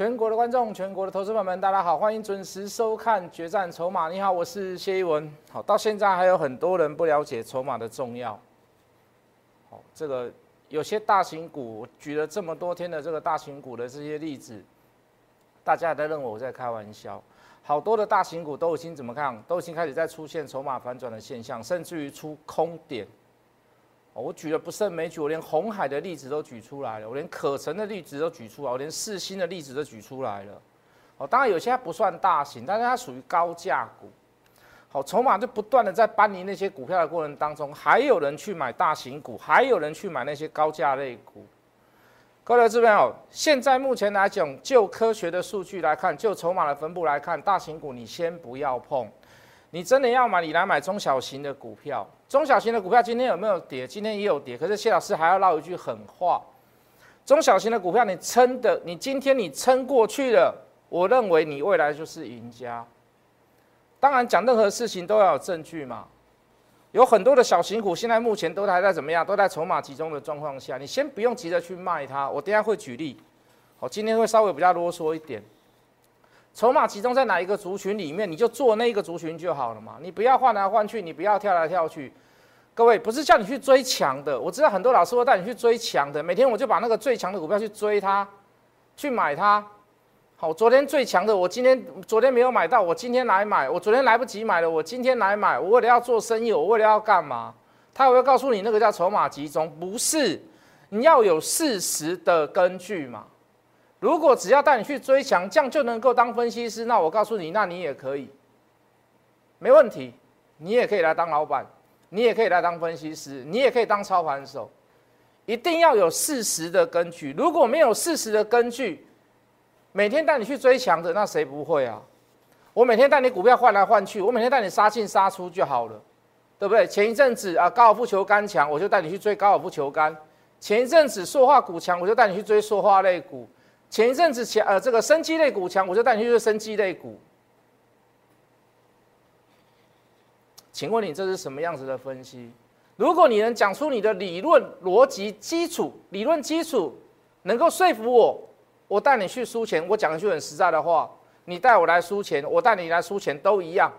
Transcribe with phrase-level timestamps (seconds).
[0.00, 4.08] 全国的观众，全国的投资朋友们，大家好，欢迎准时收看《决战筹码》。
[4.10, 5.30] 你好，我是谢一文。
[5.52, 8.32] 好，到现在还有很多人不了解筹码的重要。
[9.68, 10.32] 好，这个
[10.70, 14.64] 有些大型股，举了这么多天的这个大型股的这些例子，
[15.62, 17.22] 大家都认为我在开玩笑。
[17.62, 19.38] 好多的大型股都已经怎么看？
[19.42, 23.06] 都已经开始在出现筹码反转的现象，甚至于出空点。
[24.12, 30.62] 我举了不胜枚举，我连红海的例子都举出来了，我连可成的例子都举出来，我连四星的例子都举出来了。
[31.16, 34.10] 哦，当然有些不算大型，但是它属于高价股。
[34.88, 41.46] 好，筹码就不断的在搬离那些股票的过程当中，还有人去买大型股，还有人去买那些高价类股。
[42.42, 49.08] 各位这边哦，现在目前来讲，就科学的数据来看，就筹码的分布来看，大型股你先不要碰。
[49.70, 52.06] 你真的要买，你来买中小型的股票。
[52.28, 53.86] 中小型的股票今天有没有跌？
[53.86, 54.58] 今天也有跌。
[54.58, 56.42] 可是谢老师还要唠一句狠话：
[57.24, 60.54] 中小型的股票你撑的，你今天你撑过去了，
[60.88, 62.84] 我认为你未来就是赢家。
[64.00, 66.06] 当然讲任何事情都要有证据嘛。
[66.92, 69.24] 有很多的小型股现在目前都还在怎么样？
[69.24, 72.28] 都在筹码集中的状况下，你先不用急着去卖它。
[72.28, 73.16] 我等下会举例。
[73.78, 75.40] 好，今天会稍微比较啰嗦一点。
[76.52, 79.96] 筹码集中在哪一个族群里面，你就做那个族群就好了嘛。
[80.00, 82.12] 你不要换来换去，你不要跳来跳去。
[82.74, 88.26] 各位不是叫你去追强的，我知道很多老师会带你去追强的，每天我就把那个最强的股票去追它，
[88.96, 89.64] 去买它。
[90.36, 93.68] 好，昨天最强的，我今天昨天没有买到，我今天来买。
[93.68, 95.58] 我昨天来不及买了，我今天来买。
[95.58, 97.52] 我为了要做生意，我为了要干嘛？
[97.92, 100.42] 他会告诉你那个叫筹码集中，不是，
[100.88, 103.24] 你要有事实的根据嘛。
[104.00, 108.28] 如果只要带你去追强，这样就能够当分析师，那我告诉你，那你也可以，
[109.58, 110.12] 没问题，
[110.56, 111.66] 你也可以来当老板，
[112.08, 114.70] 你也可以来当分析师，你也可以当操盘手，
[115.44, 117.34] 一定要有事实的根据。
[117.36, 119.06] 如果没有事实的根据，
[119.92, 122.00] 每天带你去追强的，那谁不会啊？
[122.72, 126.00] 我每天带你股票换来换去，我每天带你杀进杀出就好了，
[126.58, 126.86] 对不对？
[126.86, 130.10] 前一阵子啊，高尔夫球杆强，我就带你去追高尔夫球杆；
[130.58, 133.46] 前一阵子塑化股强，我就带你去追塑化类股。
[133.90, 137.18] 前一阵子强，呃，这个生机类股强，我就带你去生机类股。
[140.72, 142.50] 请问你这是什么样子的分析？
[142.94, 146.96] 如果你能讲出你的理论逻辑基础、理论基础，
[147.42, 148.40] 能够说服我，
[148.86, 149.86] 我带你去输钱。
[149.88, 151.10] 我讲一句很实在的话，
[151.44, 153.92] 你带我来输钱，我带你来输钱都一样，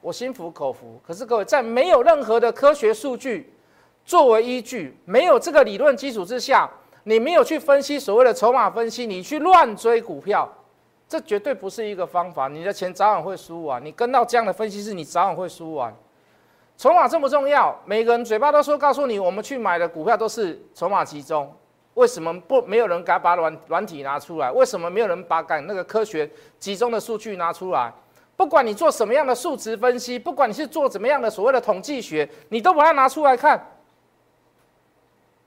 [0.00, 0.98] 我心服口服。
[1.06, 3.52] 可是各位，在没有任何的科学数据
[4.06, 6.70] 作为依据，没有这个理论基础之下。
[7.08, 10.46] 你没有去分析所谓的筹码分析，你去乱追股票，
[11.08, 12.48] 这绝对不是一个方法。
[12.48, 13.82] 你的钱早晚会输完。
[13.82, 15.90] 你跟到这样的分析师，你早晚会输完。
[16.76, 21.50] 筹码这么重要，每个人嘴巴都说告诉你，我们去买的股票都是筹码集中。
[21.94, 24.52] 为什么不没有人敢把软软体拿出来？
[24.52, 27.90] 为什么没有人把敢那个科学集中的数据拿出来？
[28.36, 33.66] 不管你做什么样的数值分析，不管你是做怎么样的所谓的统计学，你都把它拿出来看。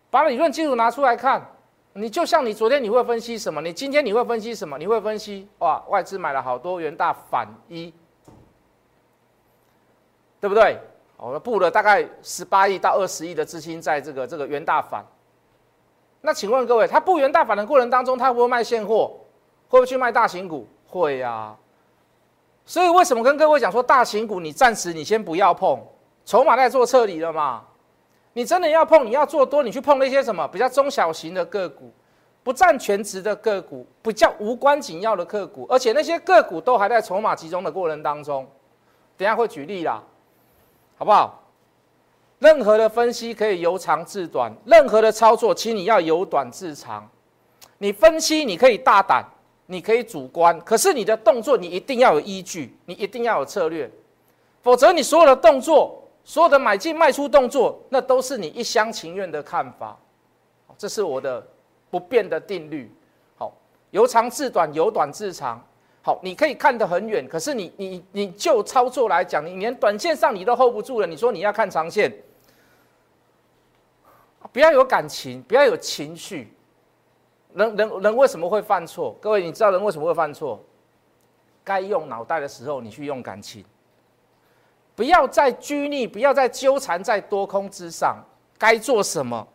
[0.10, 1.42] 把理论基础拿出来看，
[1.94, 3.62] 你就像你昨天你会分析什么？
[3.62, 4.78] 你今天你会分析什么？
[4.78, 7.94] 你会分析哇，外资买了好多元大反一，
[10.40, 10.78] 对不对？
[11.18, 15.06] 我们布了大概十八亿到二十亿的资金在这个这个元大反。
[16.22, 19.12] 那请问各位，他布元大反的过程当中，他会不会卖现货？
[19.68, 20.68] 会不会去卖大型股？
[20.88, 21.56] 会呀。
[22.66, 25.80] 所以为什么跟各位讲说，大型股你暂时你先不要碰，
[26.26, 27.64] 筹码在做撤离了嘛？
[28.34, 31.92] 你真的要碰，你要做多，你去碰那些什么比较中小型的个股，
[32.44, 38.48] 不占全值的个股，比较无关紧要的个股，而且那些个股都还在筹码集中的过程当中。
[39.18, 40.02] 等下会举例啦，
[40.98, 41.44] 好不好？
[42.40, 47.08] 任何的分析可以由长至短，任何的操作，请你要由短至长。
[47.78, 49.24] 你分析你可以大胆，
[49.66, 53.92] 你可以主观，可是你的动作你一定要有依据，你一定要有策略，
[54.64, 56.01] 否则你所有的动作。
[56.24, 59.98] 所有的买进卖出动作，那都是你一厢情愿的看法，
[60.78, 61.46] 这是我的
[61.90, 62.94] 不变的定律。
[63.38, 63.52] 好，
[63.90, 65.62] 由长至短，由短至长。
[66.04, 71.06] 好，你可以看得很远，可是你你你就操作来讲，你连短线上你都 hold 不住了。
[71.06, 72.12] 你说你要看长线，
[74.52, 76.52] 不要有感情，不要有情绪。
[77.54, 79.16] 人人人为什么会犯错？
[79.22, 80.64] 各位，你知道人为什么会犯错？
[81.64, 83.64] 该用脑袋的时候，你去用感情。
[84.96, 88.18] 不要再拘泥，不要再纠缠在多空之上。
[88.58, 89.48] 该做什么，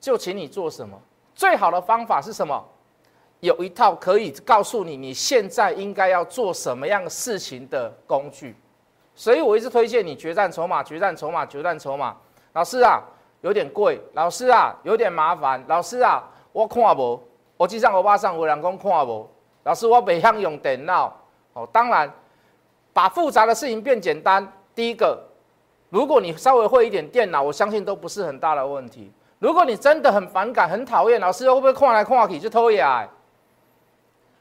[0.00, 0.98] 就请你做什么。
[1.34, 2.64] 最好的方法是什么？
[3.40, 8.56] 有一套可以告诉你你现在应该要做什么样的事情的工具。
[9.14, 12.16] 所以我一直推荐你决战筹码，决战筹码，决战筹码。
[12.52, 13.00] 老师啊，
[13.42, 14.00] 有点贵。
[14.14, 15.62] 老师啊，有点麻烦。
[15.68, 16.22] 老师啊，
[16.52, 17.22] 我看不。
[17.56, 19.28] 我机上、我巴上，我人讲看无。
[19.64, 21.14] 老师，我未想用电脑。
[21.52, 22.10] 哦，当然，
[22.92, 24.50] 把复杂的事情变简单。
[24.78, 25.20] 第一个，
[25.90, 29.10] 如果你稍微会一点电脑，我相信都不是很大的问题。
[29.40, 32.86] 如果你真的很反感、很讨厌，老师会不会看来看去就偷眼？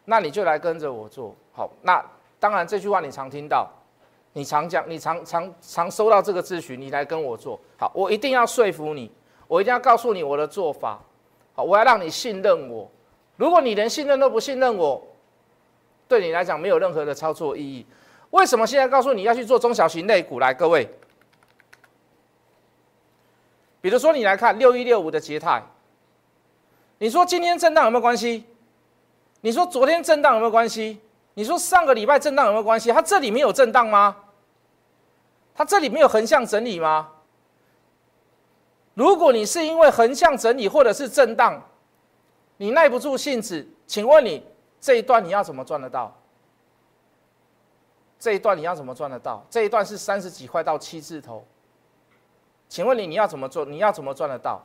[0.05, 1.71] 那你就来跟着我做好。
[1.81, 2.05] 那
[2.39, 3.67] 当然，这句话你常听到，
[4.33, 9.11] 你常讲，你常常常收到这个咨询，你来跟我做好，我一定要说服你，
[9.47, 10.99] 我一定要告诉你我的做法。
[11.55, 12.87] 好，我要让你信任我。
[13.37, 15.01] 如果你连信任都不信任我，
[16.07, 17.83] 对你来讲没有任何的操作意义。
[18.31, 20.39] 为什么现在告诉你要去做中小型类股？
[20.39, 20.89] 来，各位，
[23.79, 25.63] 比如说你来看六一六五的捷泰，
[26.97, 28.45] 你说今天震荡有没有关系？
[29.41, 30.99] 你说昨天震荡有没有关系？
[31.35, 32.91] 你说上个礼拜震荡有没有关系？
[32.91, 34.15] 它这里没有震荡吗？
[35.55, 37.09] 它这里没有横向整理吗？
[38.93, 41.61] 如果你是因为横向整理或者是震荡，
[42.57, 44.43] 你耐不住性子，请问你
[44.81, 46.13] 这一段你要怎么赚得到？
[48.19, 49.45] 这一段你要怎么赚得到？
[49.49, 51.45] 这一段是三十几块到七字头，
[52.67, 53.63] 请问你你要怎么做？
[53.63, 54.61] 你要怎么赚得到？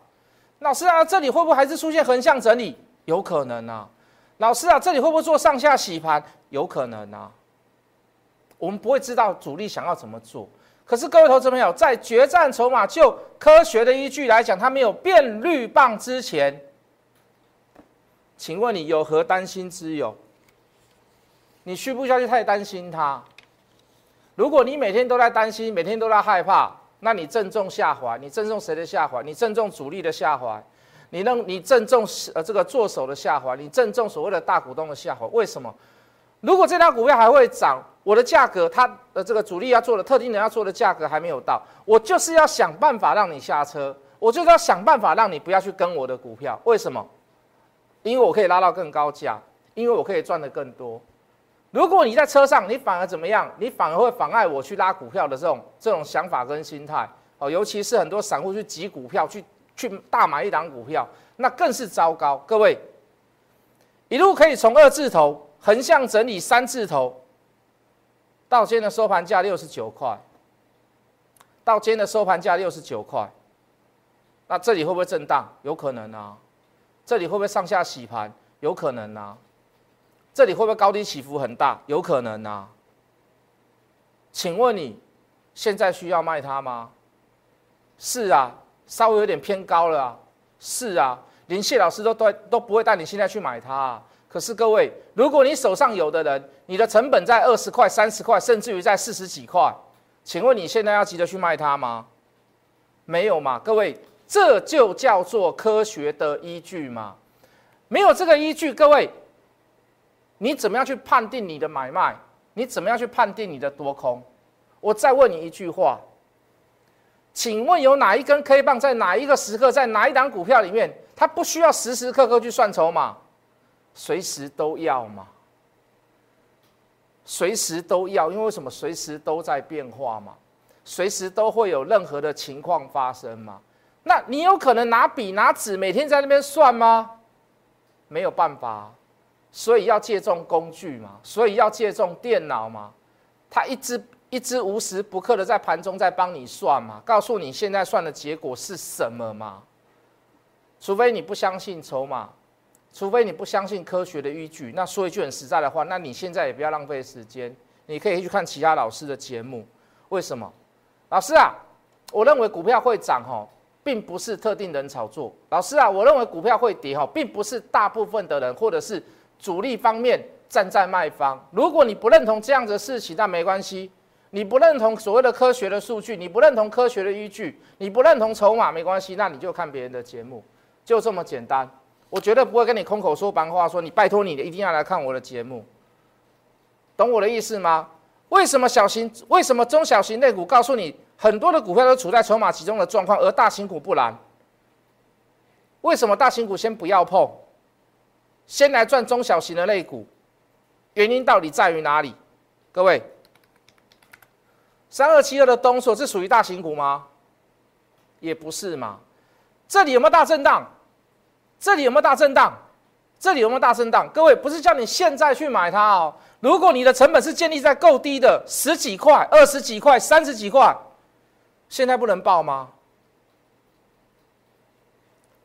[0.60, 2.78] 老师啊，这里会不会还是出现横向整理？
[3.04, 3.88] 有可能啊。
[4.38, 6.22] 老师啊，这里会不会做上下洗盘？
[6.50, 7.30] 有可能啊。
[8.58, 10.48] 我们不会知道主力想要怎么做。
[10.84, 16.60] 可是各位投资朋友，在决战筹码就科学的依据来讲，它没有变绿棒之前，
[18.36, 20.16] 请问你有何担心之有？
[21.64, 23.22] 你需不需要去太担心它？
[24.34, 28.18] 如果你每天都在担心，每天都在害怕，那你正中下怀。
[28.18, 29.22] 你正中谁的下怀？
[29.22, 30.62] 你正中主力的下怀。
[31.10, 35.26] 你让你正中呃这个做手的下怀，你正中所谓的大股东的下怀。
[35.26, 35.74] 为什么？
[36.40, 46.58] 如果这张股票还会涨，我的价格，它的这个主力要做的特定人要做的价格还没有到，我就是要想办法让你下车，我就是要想办法让你不要去跟我的股票。
[46.64, 47.06] 为什么？
[48.02, 49.38] 因为我可以拉到更高价，
[49.74, 50.98] 因为我可以赚的更多。
[51.72, 53.50] 如果你在车上，你反而怎么样？
[53.58, 57.08] 你反而会妨碍我去拉股票的这种这种想法跟心态
[57.38, 57.50] 哦。
[57.50, 59.44] 尤其是很多散户去挤股票去。
[59.74, 62.36] 去大买一档股票，那更是糟糕。
[62.46, 62.78] 各位，
[64.08, 67.18] 一路可以从二字头横向整理三字头，
[68.50, 70.16] 到今天的收盘价六十九块，
[71.64, 73.26] 到今天的收盘价六十九块，
[74.46, 75.50] 那这里会不会震荡？
[75.62, 76.36] 有可能啊。
[77.06, 78.30] 这里会不会上下洗盘？
[78.60, 79.36] 有可能啊。
[80.34, 81.80] 这里会不会高低起伏很大？
[81.86, 82.68] 有可能啊。
[84.32, 84.98] 请问你
[85.54, 86.90] 现在需要卖它吗？
[87.98, 88.58] 是啊。
[88.84, 90.18] 稍微有点偏高了啊，
[90.58, 94.02] 是啊，连谢老师都都都不会带你现在去买它。
[94.28, 99.74] 可是各位，如果你手上有的人，你的成本在二十块、三十块，甚至于在四十几块，
[100.24, 102.04] 请问你现在要急着去卖它吗？
[103.06, 107.14] 没有嘛，各位，这就叫做科学的依据嘛。
[107.88, 109.08] 没有这个依据，各位，
[110.42, 112.16] 你怎么样去判定你的买卖？
[112.54, 114.20] 你怎么样去判定你的多空？
[114.80, 116.00] 我再问你一句话。
[117.32, 123.16] 请问有哪一根 K 棒在哪一个时刻，在哪一档股票里面，它不需要时时刻刻去算筹码，
[123.94, 125.28] 随时都要吗？
[127.24, 128.68] 随时都要，因为为什么？
[128.68, 130.34] 随时都在变化嘛，
[130.84, 133.60] 随时都会有任何的情况发生嘛。
[134.02, 137.12] 那你有可能拿笔拿纸每天在那边算吗？
[138.08, 138.92] 没有办法，
[139.52, 142.92] 所以要借重工具嘛，所以要借重电脑嘛，
[143.48, 144.02] 它一直。
[144.32, 149.62] 一直无时不刻的在盘中在帮你算嘛，告诉你现在算的结果是什么嘛？
[150.80, 152.30] 除非你不相信筹码，
[152.94, 157.54] 除非你不相信科学的依据，那说一句很实在的话，那你现在也不要浪费时间，
[157.84, 159.66] 你可以去看其他老师的节目。
[160.08, 160.50] 为什么？
[161.10, 161.54] 老师啊，
[162.10, 163.46] 我认为股票会涨哈，
[163.84, 165.30] 并不是特定人炒作。
[165.50, 169.02] 老师啊，我认为股票会跌哈，并不是大部分的人或者是
[169.42, 171.38] 主力方面站在卖方。
[171.50, 173.90] 如果你不认同这样的事情，那没关系。
[174.30, 180.42] 你不认同所谓的科学的数据，你不认同科学的依据，你不认同筹码没关系，那你就看别人的节目，
[180.84, 181.68] 就这么简单。
[182.08, 185.62] 我绝对不会跟你空口说白话，说你拜托你一定要来看我的节目，
[186.96, 187.88] 懂我的意思吗？
[188.30, 194.16] 为什么小型、为什么中小型类股告诉你很多的股票都处在筹码集中的状况，而大型股不然？
[195.82, 197.30] 为什么大型股先不要碰，
[198.46, 200.06] 先来赚中小型的类股？
[200.94, 202.14] 原因到底在于哪里？
[202.70, 203.02] 各位？
[204.90, 207.06] 三二七二的东所是属于大型股吗？
[208.20, 209.00] 也不是嘛。
[209.66, 210.70] 这里有没有大震荡？
[211.58, 212.52] 这里有没有大震荡？
[213.18, 214.06] 这里有没有大震荡？
[214.12, 216.14] 各位不是叫你现在去买它哦。
[216.40, 220.76] 如果你的成本是建立在够低的十几块、二十几块、三十几块，
[221.70, 222.68] 现在不能报吗？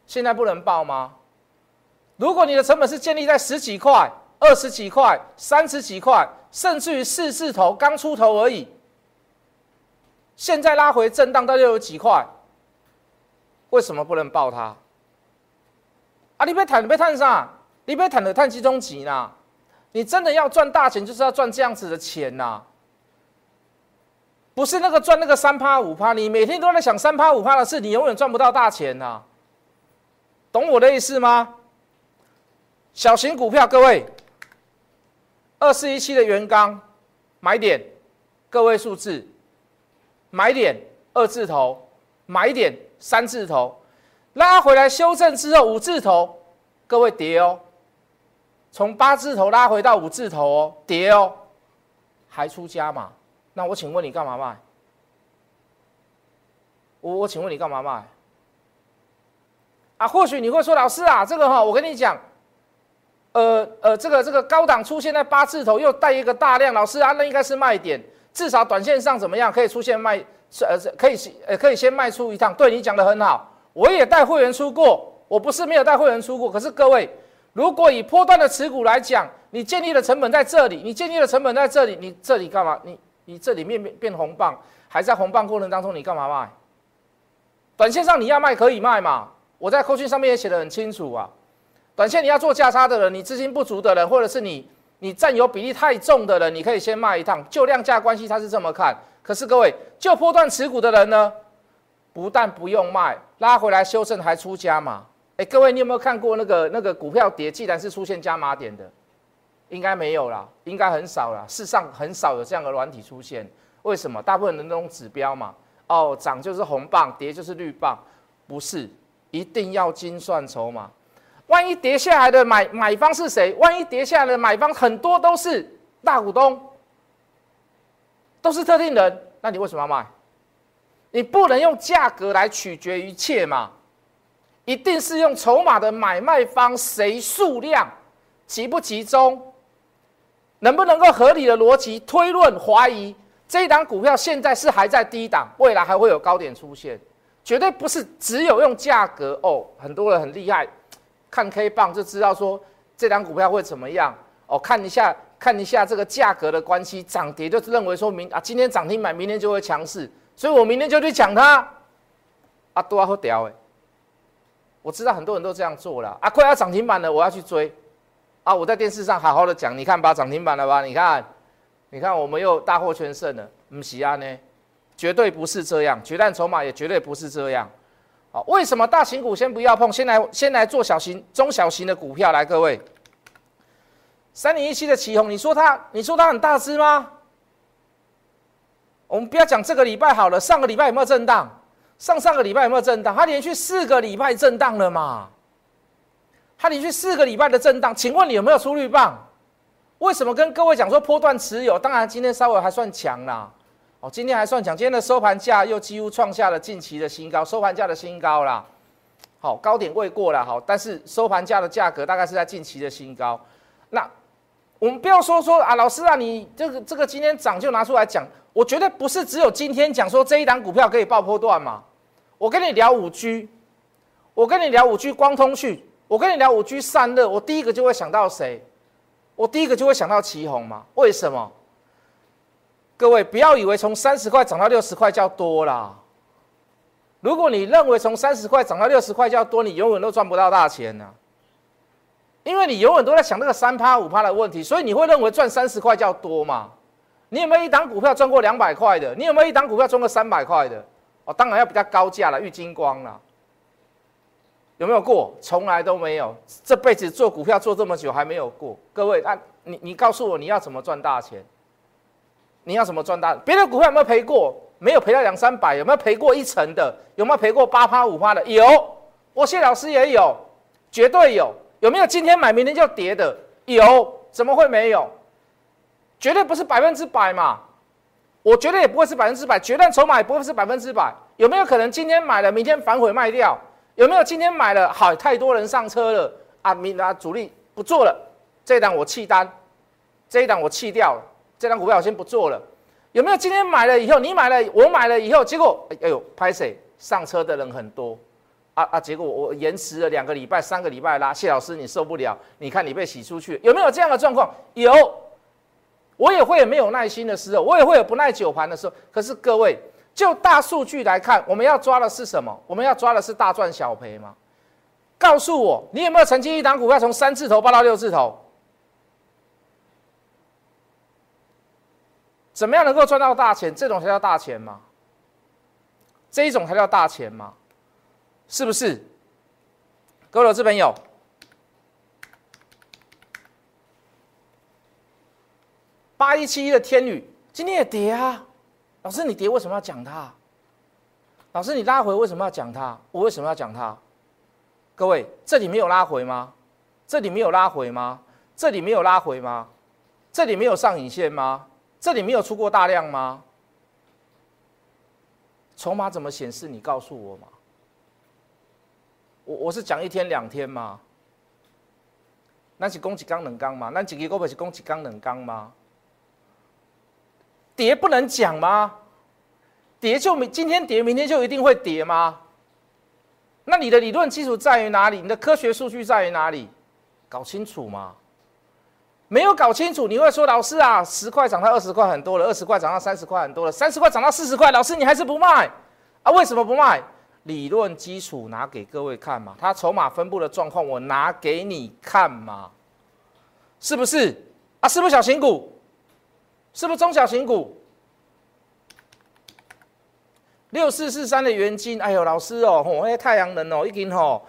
[0.07, 1.13] 现在不能报吗？
[2.17, 8.67] 如果你的成本是建立在十几块、二十几块、三十几块，甚至于四字头刚出头而已，
[10.35, 12.25] 现在拉回震荡到六有几块，
[13.69, 14.75] 为什么不能报它？
[16.37, 17.49] 啊，你别谈，你别谈啥？
[17.85, 19.31] 你别谈的谈集中级呐！
[19.91, 22.61] 你真的要赚大钱，就是要赚这样子的钱呐！
[24.53, 29.21] 不是那个赚那个三趴五趴，你每天都在想三趴五趴的事，你永远赚不到大钱呐！
[30.51, 31.55] 懂我的意思吗？
[32.97, 34.03] 小型股票，各位，
[35.59, 36.81] 二四一七的元刚
[37.39, 37.79] 买点，
[38.49, 39.23] 个位数字，
[40.31, 40.75] 买点
[41.13, 41.87] 二字头，
[42.25, 43.79] 买点三字头，
[44.33, 46.41] 拉回来修正之后五字头，
[46.87, 47.59] 各位跌哦，
[48.71, 51.31] 从八字头拉回到五字头哦，跌哦，
[52.27, 53.11] 还出家嘛。
[53.53, 54.57] 那我请问你干嘛卖？
[57.01, 58.03] 我我请问你干嘛卖？
[59.97, 62.19] 啊，或许你会说，老师啊，这个哈，我跟你讲，
[63.33, 68.01] 呃呃，这个这个高档出现在八字头，又带一个大量，老师啊，那应该是卖点，
[68.33, 70.17] 至少短线上怎么样可以出现卖，
[70.49, 71.15] 是呃，可以
[71.45, 72.53] 呃可以先卖出一趟。
[72.53, 77.07] 对你讲的很好，我也带会员出过，我不是没有带会员出过，可是各位，
[77.53, 82.79] 如果以波段的持股来讲，你建立的成本在这里，你建立的成本在这里，你这里干嘛？
[82.83, 86.49] 你你这里面变变红棒，还在红棒过程当中，你干嘛卖？
[87.75, 89.27] 短线上你要卖可以卖嘛？
[89.59, 91.29] 我在扣讯上面也写的很清楚啊。
[91.97, 97.43] 短线你要做价差的人，你资金不足的人，或者是你你占有比例太重的人，你可以先卖一趟。
[97.49, 98.95] 就量价关系，他是这么看。
[99.23, 101.33] 可是各位，就波段持股的人呢，
[102.13, 105.03] 不但不用卖，拉回来修正还出加码。
[105.37, 108.87] 哎，各位你有没有看过那个那个股票跌，既然是出现加码点的？
[109.69, 111.45] 应该没有啦，应该很少啦。
[111.47, 113.49] 世上很少有这样的软体出现。
[113.81, 114.21] 为什么？
[114.21, 115.55] 大部分的那种指标嘛，
[115.87, 117.97] 哦，涨就是红棒，跌就是绿棒，
[118.45, 118.87] 不是
[119.31, 120.91] 一定要精算筹码。
[121.47, 123.53] 万一跌下来的买买方是谁？
[123.55, 125.69] 万一跌下来的买方很多都是
[126.03, 126.61] 大股东，
[128.41, 130.05] 都是特定人，那你为什么要卖？
[131.11, 133.71] 你不能用价格来取决一切嘛，
[134.65, 137.89] 一定是用筹码的买卖方谁数量
[138.45, 139.41] 集不集中。
[140.59, 143.15] 能不能够合理的逻辑推论怀疑
[143.47, 146.99] 这一档股票现在是还在低档，未来还会有高点出现？
[147.43, 149.65] 绝对不是只有用价格哦。
[149.77, 150.67] 很多人很厉害，
[151.29, 152.59] 看 K 棒就知道说
[152.95, 154.13] 这档股票会怎么样
[154.47, 154.57] 哦。
[154.59, 161.67] 看一下看一下这个价格的关系，涨跌就认为说明啊，今天涨停板，明天就会强势，所以我明天就去抢它。
[162.73, 163.53] 啊，多好屌哎！
[164.81, 167.73] 我知道很多人都这样做了啊，快要涨停板了，我要去追。
[168.43, 168.55] 啊！
[168.55, 170.81] 我在电视上好好的讲，你看吧，涨停板了吧？
[170.81, 171.25] 你看，
[171.89, 173.45] 你看，我们又大获全胜了。
[173.69, 174.39] 唔是啊呢，
[174.95, 177.69] 绝对不是这样，决战筹码也绝对不是这样。
[178.37, 179.91] 好，为什么大型股先不要碰？
[179.91, 182.79] 先来先来做小型、中小型的股票来，各位。
[184.31, 187.09] 三零一七的旗宏，你说它，你说它很大只吗？
[189.07, 191.49] 我们不要讲这个礼拜好了，上个礼拜有没有震荡？
[191.97, 193.15] 上上个礼拜有没有震荡？
[193.15, 195.27] 它连续四个礼拜震荡了嘛？
[196.59, 199.17] 它连续四个礼拜的震荡，请问你有没有出绿棒？
[199.97, 201.79] 为什么跟各位讲说波段持有？
[201.79, 203.51] 当然今天稍微还算强啦，
[204.09, 208.65] 今天还算强，今天的收盘价又几乎创下了近期的新高，收盘价的新高啦。
[209.39, 213.39] 好，高点未过了，好，但是收盘价的价格大概是在近期的新高。
[213.89, 214.09] 那
[214.79, 221.83] 我们不要说说啊，老师啊，你这个这个今天涨就拿出来讲，我觉得不是只有今天讲说这一档股票可以爆破段嘛。
[222.37, 223.49] 我跟你聊五 G，
[224.33, 225.83] 我跟你聊五 G 光通讯。
[226.07, 228.63] 我跟你聊五 G 散热，我第一个就会想到谁？
[229.35, 230.85] 我第一个就会想到旗宏嘛？
[230.95, 231.51] 为什么？
[232.97, 235.95] 各位不要以为从三十块涨到六十块叫多啦。
[237.21, 241.07] 如果你认为从三十块涨到六十块叫多，你永远都赚不到大钱呢。
[242.43, 246.69] 因为你永远都在想那个三趴五趴的问题，所以你会认为赚三十块叫多嘛？
[247.29, 249.13] 你有没有一档股票赚过两百块的？
[249.15, 250.83] 你有没有一档股票赚过三百块的？
[251.25, 253.19] 哦，当然要比较高价了，玉金光了。
[254.77, 255.33] 有没有过？
[255.41, 256.33] 从来都没有。
[256.63, 258.77] 这辈子做股票做这么久还没有过。
[258.93, 261.43] 各位，啊，你你告诉我你要怎么赚大钱？
[262.67, 263.33] 你要怎么赚大？
[263.45, 264.53] 别的股票有没有赔过？
[264.77, 265.73] 没有赔到两三百。
[265.77, 266.93] 有没有赔过一成的？
[267.15, 268.43] 有没有赔过八趴五趴的？
[268.43, 268.65] 有。
[269.33, 270.35] 我谢老师也有，
[270.91, 271.53] 绝对有。
[271.79, 273.33] 有没有今天买明天就跌的？
[273.63, 274.13] 有。
[274.31, 275.09] 怎么会没有？
[276.19, 277.57] 绝对不是百分之百嘛。
[278.43, 279.57] 我绝对也不会是百分之百。
[279.57, 281.13] 决断筹码也不会是百分之百。
[281.37, 283.57] 有没有可能今天买了，明天反悔卖掉？
[283.95, 286.33] 有没有今天买了好太多人上车了
[286.63, 286.75] 啊？
[286.75, 288.13] 明啊主力不做了，
[288.65, 289.49] 这一档我弃单，
[290.27, 291.21] 这一档我弃掉了，
[291.59, 292.61] 这档股票我先不做了。
[293.13, 298.17] 有没有今天买了以后，你买了我买了以后，结果哎呦拍谁上车的人很多，
[298.75, 298.99] 啊啊！
[298.99, 304.53] 结果我延迟了两个礼拜、三个礼拜拉，谢老师你受不了，你看你被洗出去，有没有这样的状况？
[304.75, 304.91] 有，
[306.15, 308.93] 我也会有没有耐心的时候，我也会有不耐久盘的时候。
[309.11, 309.79] 可是各位，
[310.13, 312.55] 就大数据来看，我们要抓的是什么？
[312.67, 314.35] 我们要抓的是大赚小赔吗？
[315.17, 318.37] 告诉我，你有没有曾经一档股票从三字头爆到六字头？
[322.57, 323.73] 怎么样能够赚到大钱？
[323.75, 324.81] 这种才叫大钱吗？
[326.31, 327.53] 这一种才叫大钱吗？
[328.47, 328.99] 是不是？
[330.31, 330.91] 各位投资朋友，
[336.17, 338.43] 八一七一的天宇今天也跌啊！
[339.03, 340.33] 老师，你跌为什么要讲它？
[341.51, 342.99] 老师，你拉回为什么要讲它？
[343.11, 343.95] 我为什么要讲它？
[344.95, 346.51] 各位，这里没有拉回吗？
[347.05, 348.19] 这里没有拉回吗？
[348.55, 349.69] 这里没有拉回吗？
[350.31, 351.67] 这里没有上影线吗？
[352.07, 353.43] 这里没有出过大量吗？
[355.75, 356.65] 筹码怎么显示？
[356.65, 357.49] 你告诉我嘛。
[359.43, 361.01] 我我是讲一天两天吗？
[362.77, 363.89] 那是攻击刚能刚吗？
[363.93, 365.73] 那几个股票是攻击刚能刚吗？
[367.75, 368.95] 跌不能讲吗？
[369.99, 372.39] 跌就明今天跌，明天就一定会跌吗？
[373.65, 375.21] 那你的理论基础在于哪里？
[375.21, 376.69] 你的科学数据在于哪里？
[377.27, 378.15] 搞清楚吗？
[379.29, 385.69] 没有搞清楚，你会说老师啊，十块涨到二十块很多了，二十块涨到三十块很多了，三十块涨到四十块，老师你还是不卖
[386.23, 386.31] 啊？
[386.31, 387.03] 为什么不卖？
[387.43, 392.69] 理论基础拿给各位看嘛，它筹码分布的状况我拿给你看嘛，
[393.79, 394.35] 是不是
[394.81, 394.89] 啊？
[394.89, 395.73] 是不是小型股？
[396.73, 397.81] 是不是中小型股？
[400.71, 404.45] 六四四三的元金，哎呦，老师哦，吼，那太阳能哦，已经吼，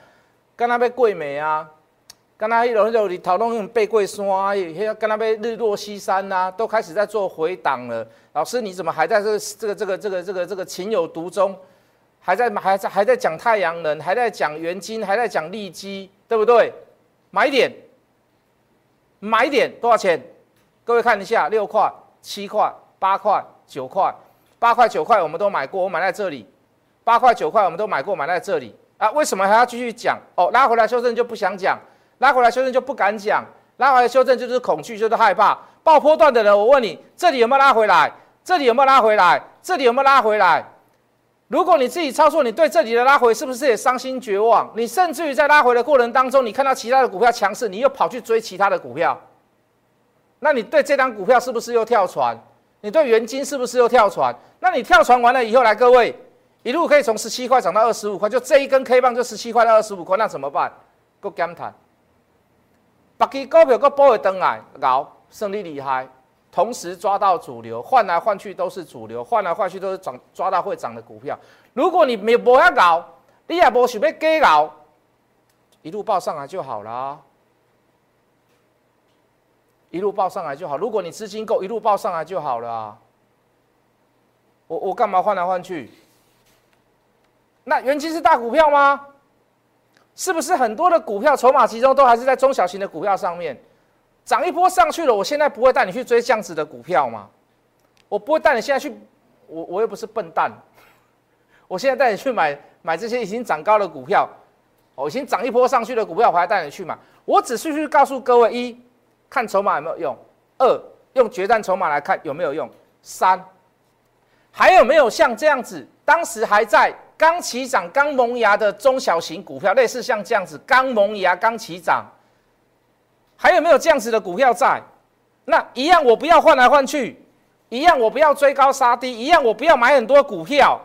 [0.57, 1.71] 跟那要过美啊，
[2.39, 8.07] 跟那迄种迄种头弄用背过山，迄跟那要日落西山呐，都开始在做回档了。
[8.33, 11.59] 老师，你怎么还在这个这个这个这个这个这个情有独钟？
[12.21, 16.73] 还在还在还在讲太阳能，还在讲元金，还在讲利基，对不对？
[17.31, 17.73] 买点，
[19.19, 20.23] 买点多少钱？
[20.85, 24.15] 各位看一下，六块、七块、八块、九块，
[24.61, 26.47] 八块九块我们都买过，我买在这里。
[27.03, 29.11] 八块九块我们都买过，买在这里啊？
[29.11, 30.21] 为什么还要继续讲？
[30.37, 31.79] 哦，拉回来修正就不想讲，
[32.19, 33.45] 拉回来修正就不敢讲，
[33.79, 35.59] 拉回来修正就是恐惧，就是害怕。
[35.83, 38.13] 爆破段的人，我问你，这里有没有拉回来？
[38.45, 39.43] 这里有没有拉回来？
[39.63, 40.65] 这里有没有拉回来？
[41.47, 44.71] 如果你自己操作，你对这里的拉回是不是也伤心绝望？
[44.77, 49.19] 你甚至于在拉回的过程当中，你看到其他的股票强势，你又跑去追其他的股票，
[50.41, 52.39] 那你对这张股票是不是又跳船？
[52.81, 54.35] 你对元金是不是又跳船？
[54.61, 56.15] 那你跳船完了以后，来各位
[56.63, 60.71] 一路可以从十七块涨到二十五块，就这一根 K 棒就十七块到二十五块，那怎么办？
[61.19, 61.75] 够减谈，
[63.19, 66.09] 把支股票够波会登来，搞胜利厉害。
[66.51, 71.39] 同时抓到主流，换来换去都是主流，换来换去都是涨抓到会涨的股票。
[71.75, 73.05] 如果你没不要搞，
[73.47, 74.73] 你也不想要给搞，
[75.83, 77.21] 一路报上来就好了。
[79.91, 80.79] 一路报上来就好。
[80.79, 82.97] 如果你资金够，一路报上来就好了。
[84.67, 85.91] 我我干嘛换来换去？
[87.65, 89.07] 那元金是大股票吗？
[90.19, 93.57] 是不是很多的股票筹码集中都还是在中小型的股票上面？
[94.25, 97.29] 涨一波上去了，我现在不会带你去追这样子的股票吗？
[98.09, 98.93] 我不会带你现在去，
[99.47, 100.51] 我我又不是笨蛋，
[101.69, 104.29] 我现在带你去买买这些已经涨高的股票，
[104.97, 106.99] 我已经涨一波上去的股票，我还带你去买。
[107.25, 108.77] 我只是去告诉各位：一，
[109.31, 110.15] 看筹码有没有用；
[110.59, 112.67] 二，用决战筹码来看有没有用；
[113.03, 113.41] 三，
[114.51, 122.03] 还有没有像这样子，当时还在刚起涨、刚萌芽的中小型股票，类似像这样子刚萌芽、刚起涨。
[123.37, 124.83] 还有没有这样子的股票在？
[125.45, 127.23] 那一样我不要换来换去，
[127.69, 130.81] 一样我不要追高杀低，一样我不要买很多股票，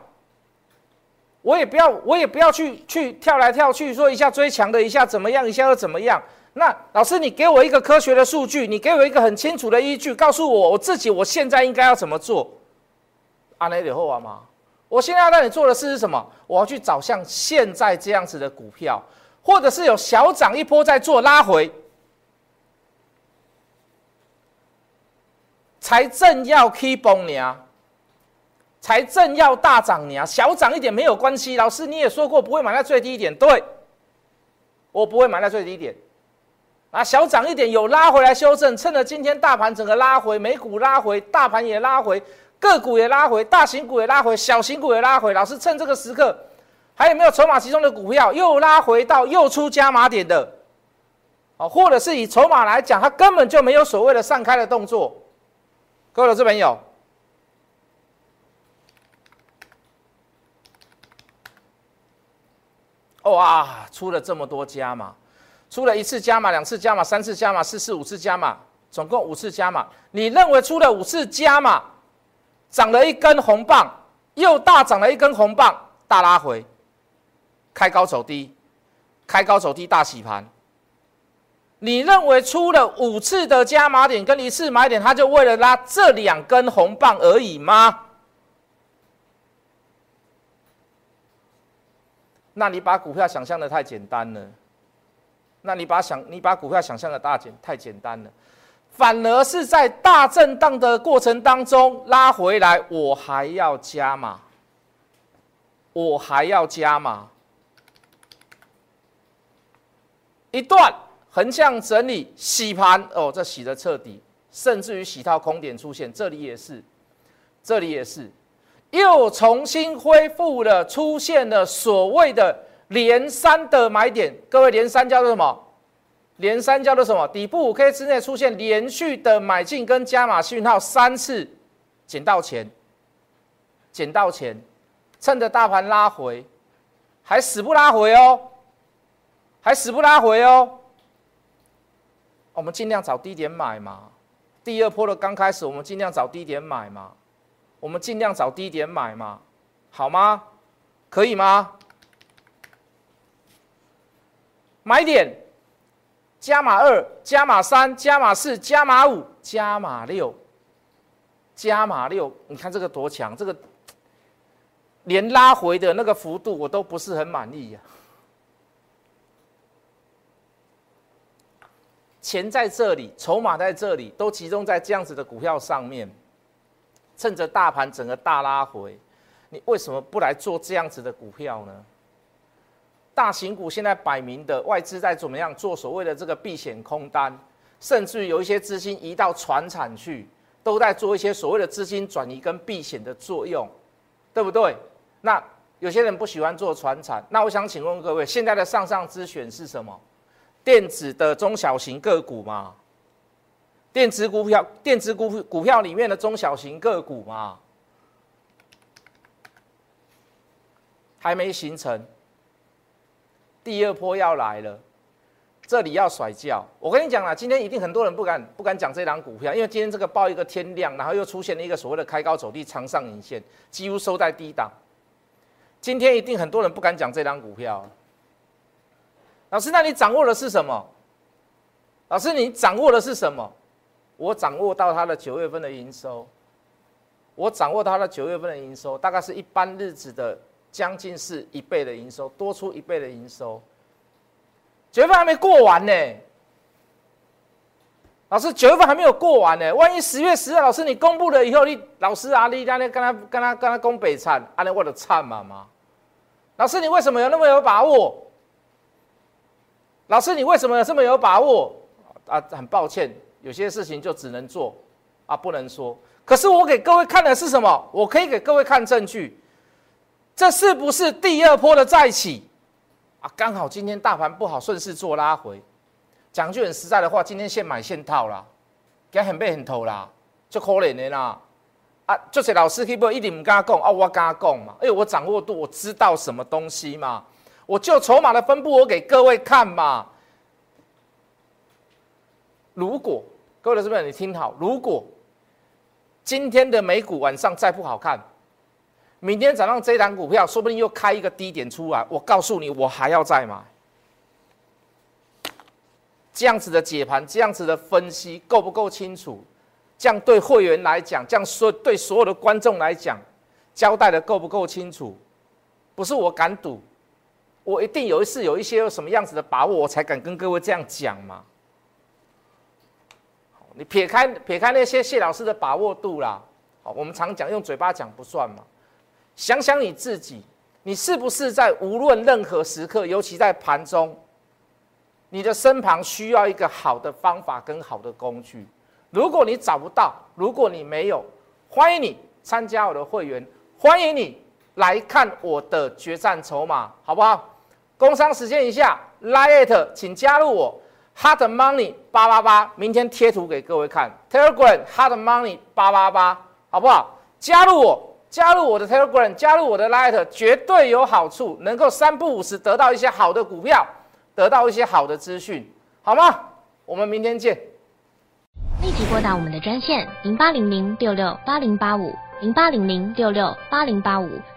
[1.42, 6.22] 我也不要我也不要去去跳来跳去，说一下追强的，一下怎么样，一下又怎么样？
[6.52, 12.52] 那老师，你给我一个科学的数据，你给我一个很清楚的依据，告诉我我自己我现在应该要怎么做？
[13.60, 14.42] 阿雷里后啊吗？
[14.93, 16.23] 我现在要让你做的事是什么？
[16.45, 19.01] 我要去找像现在这样子的股票，
[19.41, 21.73] 或者是有小涨一波在做拉回。
[25.79, 27.60] 才正要 keep 崩你啊，
[28.82, 31.58] 才正要大涨你啊，小涨一点没有关系。
[31.58, 33.63] 老师你也说过不会买在最低点，对，
[34.91, 35.95] 我不会买在最低点。
[36.91, 42.21] 啊，小涨一点有拉回来修正，趁着今天大盘整个拉回，美股拉回，大盘也拉回，
[42.63, 45.34] 个股也拉回，大型股也拉回，小型股也拉回。
[45.34, 46.34] 老师趁这个时刻，
[46.95, 50.49] 还有没有筹码集中的股票又拉回到又出加码点的？
[51.58, 55.13] 哦，或者是以筹码来讲，它根本就没有所谓的散开的动作。
[56.13, 56.80] 各位投资朋友，
[63.23, 65.13] 哇，出了这么多加码，
[65.69, 68.58] 出了一次加码，两次加码，三次加码，四次五次加码，
[68.89, 69.86] 总共五次加码。
[70.12, 71.84] 你认为出了五次加码，
[72.74, 73.88] 长了一根红棒，
[74.34, 76.66] 又大涨了一根红棒，大拉回，
[77.72, 78.52] 开高走低，
[79.28, 80.44] 开高走低大洗盘。
[81.78, 88.00] 你认为出了五次的加码点跟一次买点，它就为了拉这两根红棒而已吗？
[92.56, 94.42] 那你把股票想象的太简单了，
[95.62, 98.32] 那你把想你把股票想象的大简太简单了，
[98.93, 104.39] 反而是在大震荡的过程当中拉回来，我还要加码，
[105.91, 107.27] 我还要加码，
[110.51, 110.93] 一段。
[111.36, 116.84] 横向整理洗盘哦，这洗的彻底，甚至于洗套空点出现，这里也是，
[117.63, 118.32] 这里也是，
[118.91, 122.56] 又重新恢复了，出现了所谓的
[122.89, 124.32] 连三的买点。
[124.47, 125.62] 各位，连三叫做什么？
[126.38, 127.28] 连三叫做什么？
[127.28, 131.48] 底部五 K 之内出现连续的买进跟加码讯号三次，
[132.08, 132.69] 捡到钱，
[133.91, 134.60] 捡到钱，
[135.19, 136.46] 趁着大盘拉回，
[137.22, 138.50] 还死不拉回哦，
[139.62, 140.80] 还死不拉回哦。
[142.54, 144.10] 我们尽量找低点买嘛。
[144.63, 147.12] 第二波的刚开始，我们尽量找低点买嘛。
[147.80, 149.41] 我们尽量找低点买嘛，
[149.91, 150.41] 好吗？
[151.10, 151.74] 可以吗？
[154.84, 155.36] 买点，
[156.43, 160.36] 加码二，加码三，加码四，加码五，加码六，
[161.56, 162.29] 加码六。
[162.49, 163.56] 你看这个多强，这个
[165.06, 167.79] 连拉回的那个幅度我都不是很满意呀。
[172.19, 176.13] 钱在这里，筹码在这里，都集中在这样子的股票上面。
[177.15, 178.99] 趁着大盘整个大拉回，
[179.49, 181.86] 你为什么不来做这样子的股票呢？
[183.13, 187.38] 大型股现在摆明的外资在怎么样做所谓的这个避险空单，
[187.80, 190.28] 甚至于有一些资金移到船产去，
[190.63, 193.67] 都在做一些所谓的资金转移跟避险的作用，
[194.34, 194.76] 对不对？
[195.21, 195.41] 那
[195.80, 199.99] 有些人不喜欢做船产，那我想请问各位，现在的上上之选是什么？
[200.63, 202.73] 电子的中小型个股嘛，
[203.91, 207.60] 电子股票、电子股股票里面的中小型个股嘛，
[211.19, 212.02] 还没形成，
[213.63, 214.78] 第二波要来了，
[215.65, 216.65] 这里要甩掉。
[216.80, 224.69] 我跟你讲了，今天一定很多人不敢不敢讲这档股票，因为今天这个报一个天亮，然后又出现了一个所谓的开高走低长上影线，几乎收在低档。
[225.80, 227.89] 今天一定很多人不敢讲这档股票。
[229.49, 230.86] 老师，那你掌握的是什么？
[232.10, 233.52] 老师，你掌握的是什么？
[234.17, 236.28] 我掌握到它的九月份的营收，
[237.36, 240.38] 我掌握它的九月份的营收，大概是一般日子的
[240.74, 243.62] 将近是一倍的营收，多出一倍的营收。
[244.92, 245.94] 九月份还没过完呢，
[248.30, 255.68] 老师，九月份还没有过完呢，万一十月十日，老师你公布了以后，你老师啊，你那跟他跟他跟他攻北惨，阿那我的惨嘛嘛。
[256.58, 258.26] 老师，你为什么有那么有把握？
[260.08, 261.76] 老师，你为什么这么有把握？
[262.26, 264.76] 啊，很抱歉，有些事情就只能做，
[265.28, 265.96] 啊，不能说。
[266.26, 267.90] 可是我给各位看的是什么？
[267.92, 269.40] 我可以给各位看证据，
[270.36, 272.48] 这是不是第二波的再起？
[273.22, 275.62] 啊，刚好今天大盘不好，顺势做拉回。
[276.32, 278.43] 讲句很实在的话，今天现买现套啦，
[279.12, 280.10] 给很背很头啦，
[280.50, 281.39] 就可怜的啦。
[282.06, 287.24] 啊，就是老师可以不一定唔敢讲，啊，我敢讲嘛，因为我掌握度，我知道什么东西嘛。
[287.65, 290.06] 我就筹码的分布，我给各位看嘛。
[292.74, 293.24] 如果
[293.62, 295.06] 各位老师们你听好，如果
[296.24, 298.19] 今天的美股晚上再不好看，
[299.24, 303.58] 明天早上这档股票说不定又开一个低点出来，我告诉你，我还要再买。
[306.34, 309.42] 这样子的解盘，这样子的分析够不够清楚？
[309.98, 313.18] 这样对会员来讲，这样说对所有的观众来讲，
[313.74, 315.18] 交代的够不够清楚？
[315.96, 316.82] 不是我敢赌。
[317.64, 321.42] 我一定有一次有一些什么样子的把握，我才敢跟各位这样讲嘛。
[323.74, 326.42] 你撇开撇开那些谢老师的把握度啦，
[326.84, 328.62] 好，我们常讲用嘴巴讲不算嘛。
[329.36, 330.43] 想想你自己，
[330.84, 334.17] 你是不是在无论任何时刻，尤其在盘中，
[335.30, 338.67] 你的身旁需要一个好的方法跟好的工具？
[339.10, 341.24] 如果你找不到，如果你没有，
[341.69, 343.46] 欢迎你参加我的会员，
[343.78, 344.41] 欢迎你
[344.76, 347.50] 来看我的决战筹码，好不好？
[347.98, 350.80] 工商时间一下，liet，请加入我
[351.17, 354.12] ，hard Money 八八八，明天贴图给各位看。
[354.30, 357.17] ，Telegram hard Money 八八八，好不好？
[357.39, 363.86] 加入我，加入我的 Telegram，加入我的 Light，绝对有好处，能够三不五时得到一些好的股票，
[364.34, 366.39] 得到一些好的资讯，好吗？
[366.84, 367.56] 我们明天见。
[368.82, 374.28] 立即拨打我们的专线零八零零六六八零八五零八零零六六八零八五